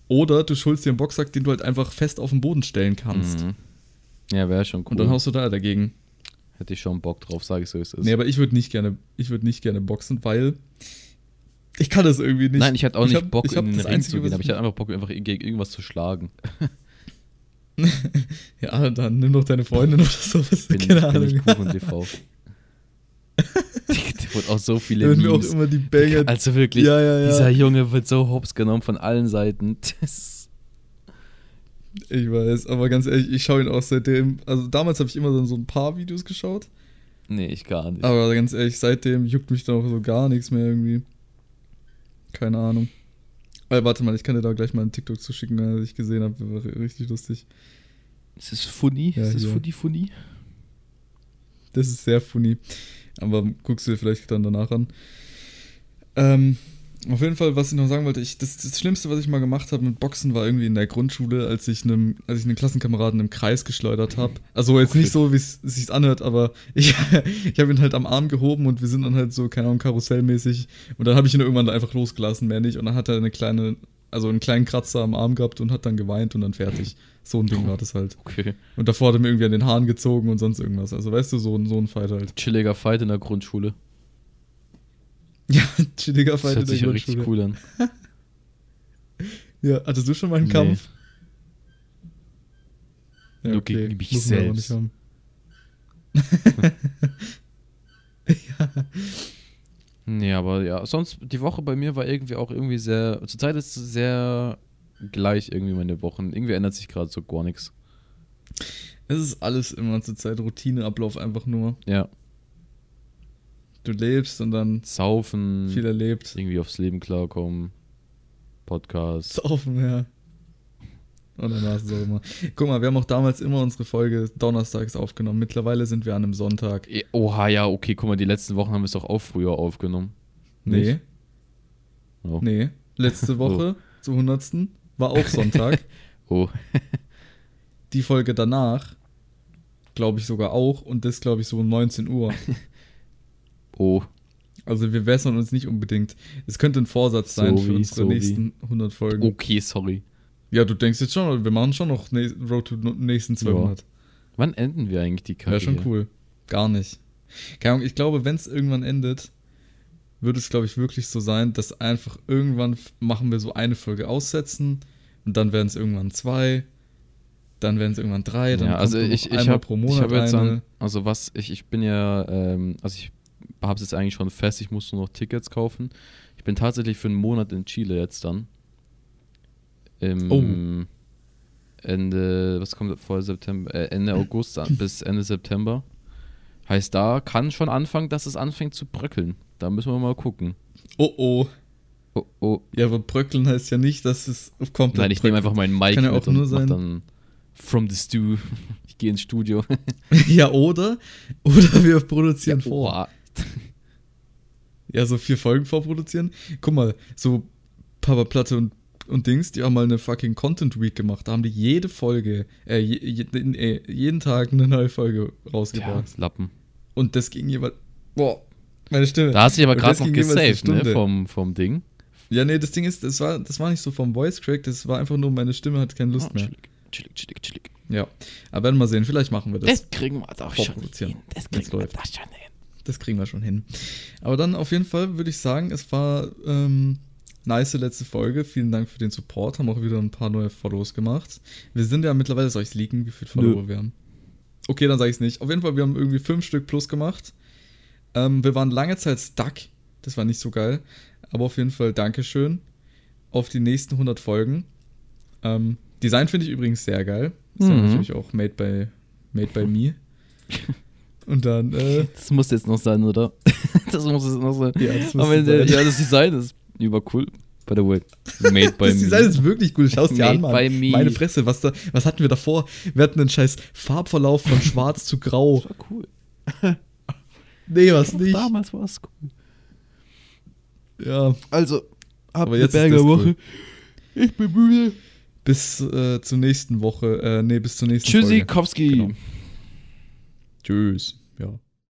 [0.08, 2.94] Oder du schulst dir einen Boxsack, den du halt einfach fest auf den Boden stellen
[2.94, 3.44] kannst.
[3.44, 3.54] Mhm.
[4.32, 4.92] Ja, wäre schon cool.
[4.92, 5.92] Und dann haust du da dagegen.
[6.58, 8.04] Hätte ich schon Bock drauf, sage ich so, wie es ist.
[8.04, 10.54] Nee, aber ich würde nicht gerne, ich würde nicht gerne boxen, weil
[11.78, 12.60] ich kann das irgendwie nicht.
[12.60, 14.42] Nein, ich hätte auch nicht hab- Bock, ich in den Ring Einzige, zu gehen, aber
[14.42, 16.30] ich hätte einfach Bock, einfach gegen irgendwas zu schlagen.
[18.60, 20.66] Ja, dann nimm doch deine Freundin oder sowas.
[20.66, 21.28] Bin, Keine bin Ahnung.
[21.28, 22.06] ich Kuchen TV.
[23.88, 25.52] Der wurde auch so viele werden mir auch Memes.
[25.52, 26.22] immer die Banger.
[26.26, 27.26] Also wirklich, Ja, ja, ja.
[27.26, 29.76] dieser Junge wird so hops genommen von allen Seiten.
[30.00, 30.48] Das,
[32.08, 34.38] Ich weiß, aber ganz ehrlich, ich schaue ihn auch seitdem.
[34.46, 36.68] Also damals habe ich immer dann so ein paar Videos geschaut.
[37.28, 38.04] Nee, ich gar nicht.
[38.04, 41.02] Aber ganz ehrlich, seitdem juckt mich da auch so gar nichts mehr irgendwie.
[42.32, 42.88] Keine Ahnung.
[43.70, 46.22] Äh, warte mal, ich kann dir da gleich mal einen TikTok zuschicken, den ich gesehen
[46.22, 46.34] habe.
[46.38, 47.46] War richtig lustig.
[48.36, 49.12] Ist es funny?
[49.16, 49.52] Ja, ist es hier.
[49.52, 50.10] funny funny?
[51.72, 52.56] Das ist sehr funny.
[53.20, 54.88] Aber guckst du dir vielleicht dann danach an.
[56.16, 56.56] Ähm,
[57.10, 59.38] auf jeden Fall, was ich noch sagen wollte, ich, das, das Schlimmste, was ich mal
[59.38, 62.54] gemacht habe mit Boxen, war irgendwie in der Grundschule, als ich einem, als ich einen
[62.54, 64.34] Klassenkameraden im Kreis geschleudert habe.
[64.54, 64.98] Also jetzt Okay.
[65.00, 66.94] nicht so, wie es sich anhört, aber ich,
[67.44, 69.78] ich habe ihn halt am Arm gehoben und wir sind dann halt so, keine Ahnung,
[69.78, 70.68] karussellmäßig.
[70.98, 72.76] Und dann habe ich ihn irgendwann einfach losgelassen, mehr nicht.
[72.78, 73.76] Und dann hat er eine kleine,
[74.10, 76.96] also einen kleinen Kratzer am Arm gehabt und hat dann geweint und dann fertig.
[77.22, 78.16] So ein Ding war das halt.
[78.20, 78.54] Okay.
[78.76, 80.92] Und davor hat er mir irgendwie an den Haaren gezogen und sonst irgendwas.
[80.92, 82.36] Also weißt du, so, ein- so ein Fight halt.
[82.36, 83.72] Chilliger Fight in der Grundschule.
[85.50, 85.62] Ja,
[85.96, 87.56] chilliger Das Fight hört in der sich ja richtig cool an.
[89.62, 90.52] Ja, hattest du schon mal einen Nee.
[90.52, 90.88] Kampf?
[93.44, 94.70] Nur gegen mich muss man aber selbst.
[94.70, 94.90] nicht haben.
[98.28, 98.84] ja.
[100.06, 103.74] Nee, aber ja, sonst, die Woche bei mir war irgendwie auch irgendwie sehr, zurzeit ist
[103.74, 104.58] es sehr
[105.12, 106.30] gleich irgendwie meine Wochen.
[106.34, 107.72] Irgendwie ändert sich gerade so gar nichts.
[109.08, 111.78] Es ist alles immer zur Zeit Routineablauf einfach nur.
[111.86, 112.10] Ja,
[113.84, 116.34] Du lebst und dann saufen, viel erlebt.
[116.36, 117.70] irgendwie aufs Leben klarkommen,
[118.66, 119.34] Podcast.
[119.34, 120.06] Saufen, ja.
[121.36, 122.20] Und dann war es auch immer.
[122.54, 125.38] Guck mal, wir haben auch damals immer unsere Folge donnerstags aufgenommen.
[125.40, 126.88] Mittlerweile sind wir an einem Sonntag.
[126.88, 129.50] Eh, Oha, ja, okay, guck mal, die letzten Wochen haben wir es doch auch früher
[129.52, 130.12] aufgenommen.
[130.64, 131.00] Nee?
[132.22, 132.40] Oh.
[132.42, 132.70] nee.
[132.96, 134.68] Letzte Woche zur 100.
[134.96, 135.84] war auch Sonntag.
[136.26, 136.48] Oh,
[137.92, 138.96] Die Folge danach,
[139.94, 140.80] glaube ich sogar auch.
[140.80, 142.32] Und das, glaube ich, so um 19 Uhr.
[143.78, 144.02] oh,
[144.66, 146.16] Also wir wässern uns nicht unbedingt.
[146.46, 148.14] Es könnte ein Vorsatz sein wie- für unsere so wie.
[148.14, 149.22] nächsten 100 Folgen.
[149.26, 150.02] okay, sorry.
[150.50, 153.84] Ja, du denkst jetzt schon, wir machen schon noch Road to nächsten 200.
[154.36, 156.06] Wann enden wir eigentlich die Kacke Wäre schon cool.
[156.46, 157.00] Gar nicht.
[157.60, 159.32] Keine Ahnung, ich glaube, wenn es irgendwann endet,
[160.20, 164.08] würde es, glaube ich, wirklich so sein, dass einfach irgendwann machen wir so eine Folge
[164.08, 164.80] aussetzen
[165.26, 166.64] und dann werden es irgendwann zwei,
[167.60, 170.02] dann werden es irgendwann drei, dann Ja, also ich, ich einmal habe pro ich Monat
[170.04, 170.48] hab jetzt eine.
[170.48, 173.10] dann, also was, ich, ich bin ja, ähm, also ich
[173.66, 175.90] habe es jetzt eigentlich schon fest, ich muss nur noch Tickets kaufen.
[176.36, 178.46] Ich bin tatsächlich für einen Monat in Chile jetzt dann.
[180.00, 180.86] Im Oh.
[181.82, 185.82] Ende, was kommt vor September, äh, Ende August bis Ende September.
[186.68, 189.34] Heißt, da kann schon anfangen, dass es anfängt zu bröckeln.
[189.58, 190.54] Da müssen wir mal gucken.
[190.98, 191.46] Oh oh.
[192.14, 192.60] Oh, oh.
[192.74, 195.94] Ja, aber bröckeln heißt ja nicht, dass es komplett Nein, ich nehme einfach meinen Mic
[195.96, 197.02] Kann ja auch nur mach sein- dann
[197.54, 198.36] From the Stew.
[198.86, 199.64] Ich gehe ins Studio.
[200.28, 200.98] ja, oder?
[201.42, 202.90] Oder wir produzieren vor.
[202.92, 203.08] Oha.
[204.92, 206.30] Ja, so vier Folgen vorproduzieren.
[206.60, 207.42] Guck mal, so
[208.00, 208.72] Papa Platte und,
[209.08, 211.26] und Dings, die haben mal eine fucking Content Week gemacht.
[211.26, 215.50] Da haben die jede Folge, äh, je, je, äh jeden Tag eine neue Folge Ja,
[215.50, 216.16] rausgebracht.
[216.16, 216.50] Lappen.
[216.94, 217.74] Und das ging jeweils.
[218.14, 218.40] Boah,
[218.90, 219.32] meine Stimme.
[219.32, 220.84] Da hast du dich aber gerade noch gesaved, ne?
[220.92, 221.82] Vom, vom Ding.
[222.30, 224.86] Ja, nee, das Ding ist, das war, das war nicht so vom Voice Crack, das
[224.86, 226.48] war einfach nur, meine Stimme hat keine Lust Oh, mehr.
[226.92, 227.70] chillig, chillig, chillig.
[227.88, 228.06] Ja.
[228.52, 229.70] Aber werden wir mal sehen, vielleicht machen wir das.
[229.82, 230.66] Das kriegen wir doch schon
[230.96, 231.16] hin.
[231.34, 231.96] Das kriegen wir läuft.
[231.96, 232.43] doch schon hin.
[232.84, 233.64] Das kriegen wir schon hin.
[234.20, 236.98] Aber dann auf jeden Fall würde ich sagen, es war ähm,
[237.46, 238.44] nice letzte Folge.
[238.44, 239.58] Vielen Dank für den Support.
[239.58, 241.40] Haben auch wieder ein paar neue Follows gemacht.
[241.72, 243.68] Wir sind ja mittlerweile, soll ich es leaken, wie viele Follower Nö.
[243.68, 243.92] wir haben?
[244.68, 245.40] Okay, dann sage ich es nicht.
[245.40, 247.32] Auf jeden Fall, wir haben irgendwie fünf Stück plus gemacht.
[248.14, 249.54] Ähm, wir waren lange Zeit stuck.
[250.02, 250.80] Das war nicht so geil.
[251.30, 252.60] Aber auf jeden Fall Dankeschön.
[253.30, 254.64] Auf die nächsten 100 Folgen.
[255.42, 257.32] Ähm, Design finde ich übrigens sehr geil.
[257.58, 257.86] Ist ja Mhm.
[257.86, 258.86] natürlich auch made by,
[259.32, 259.94] made by me.
[261.26, 263.32] Und dann, äh, Das muss jetzt noch sein, oder?
[263.92, 264.72] das muss jetzt noch sein.
[264.78, 265.68] Ja, das müsste Ende, sein.
[265.68, 267.26] ja, das Design ist über cool.
[267.66, 268.00] By the way.
[268.52, 269.00] Made by das me.
[269.00, 269.88] Design ist wirklich cool.
[269.88, 270.70] Schau's dir an, Made Mann.
[270.70, 270.90] by me.
[270.90, 272.66] Meine Fresse, was, da, was hatten wir davor?
[272.92, 275.60] Wir hatten einen scheiß Farbverlauf von schwarz zu grau.
[275.66, 276.76] Das war cool.
[277.66, 278.34] Nee, was Auch nicht.
[278.34, 279.30] Damals war es cool.
[281.06, 281.88] Ja, Also, habt
[282.34, 283.34] Aber jetzt ist das cool.
[284.14, 284.92] Ich bin müde.
[285.44, 287.20] bis äh, zur nächsten Woche.
[287.22, 288.46] Äh, nee, bis zur nächsten Tschüssi, Folge.
[288.46, 288.88] Kowski.
[288.88, 289.10] Genau.
[290.64, 291.20] Tschüss.
[291.38, 291.58] Ja.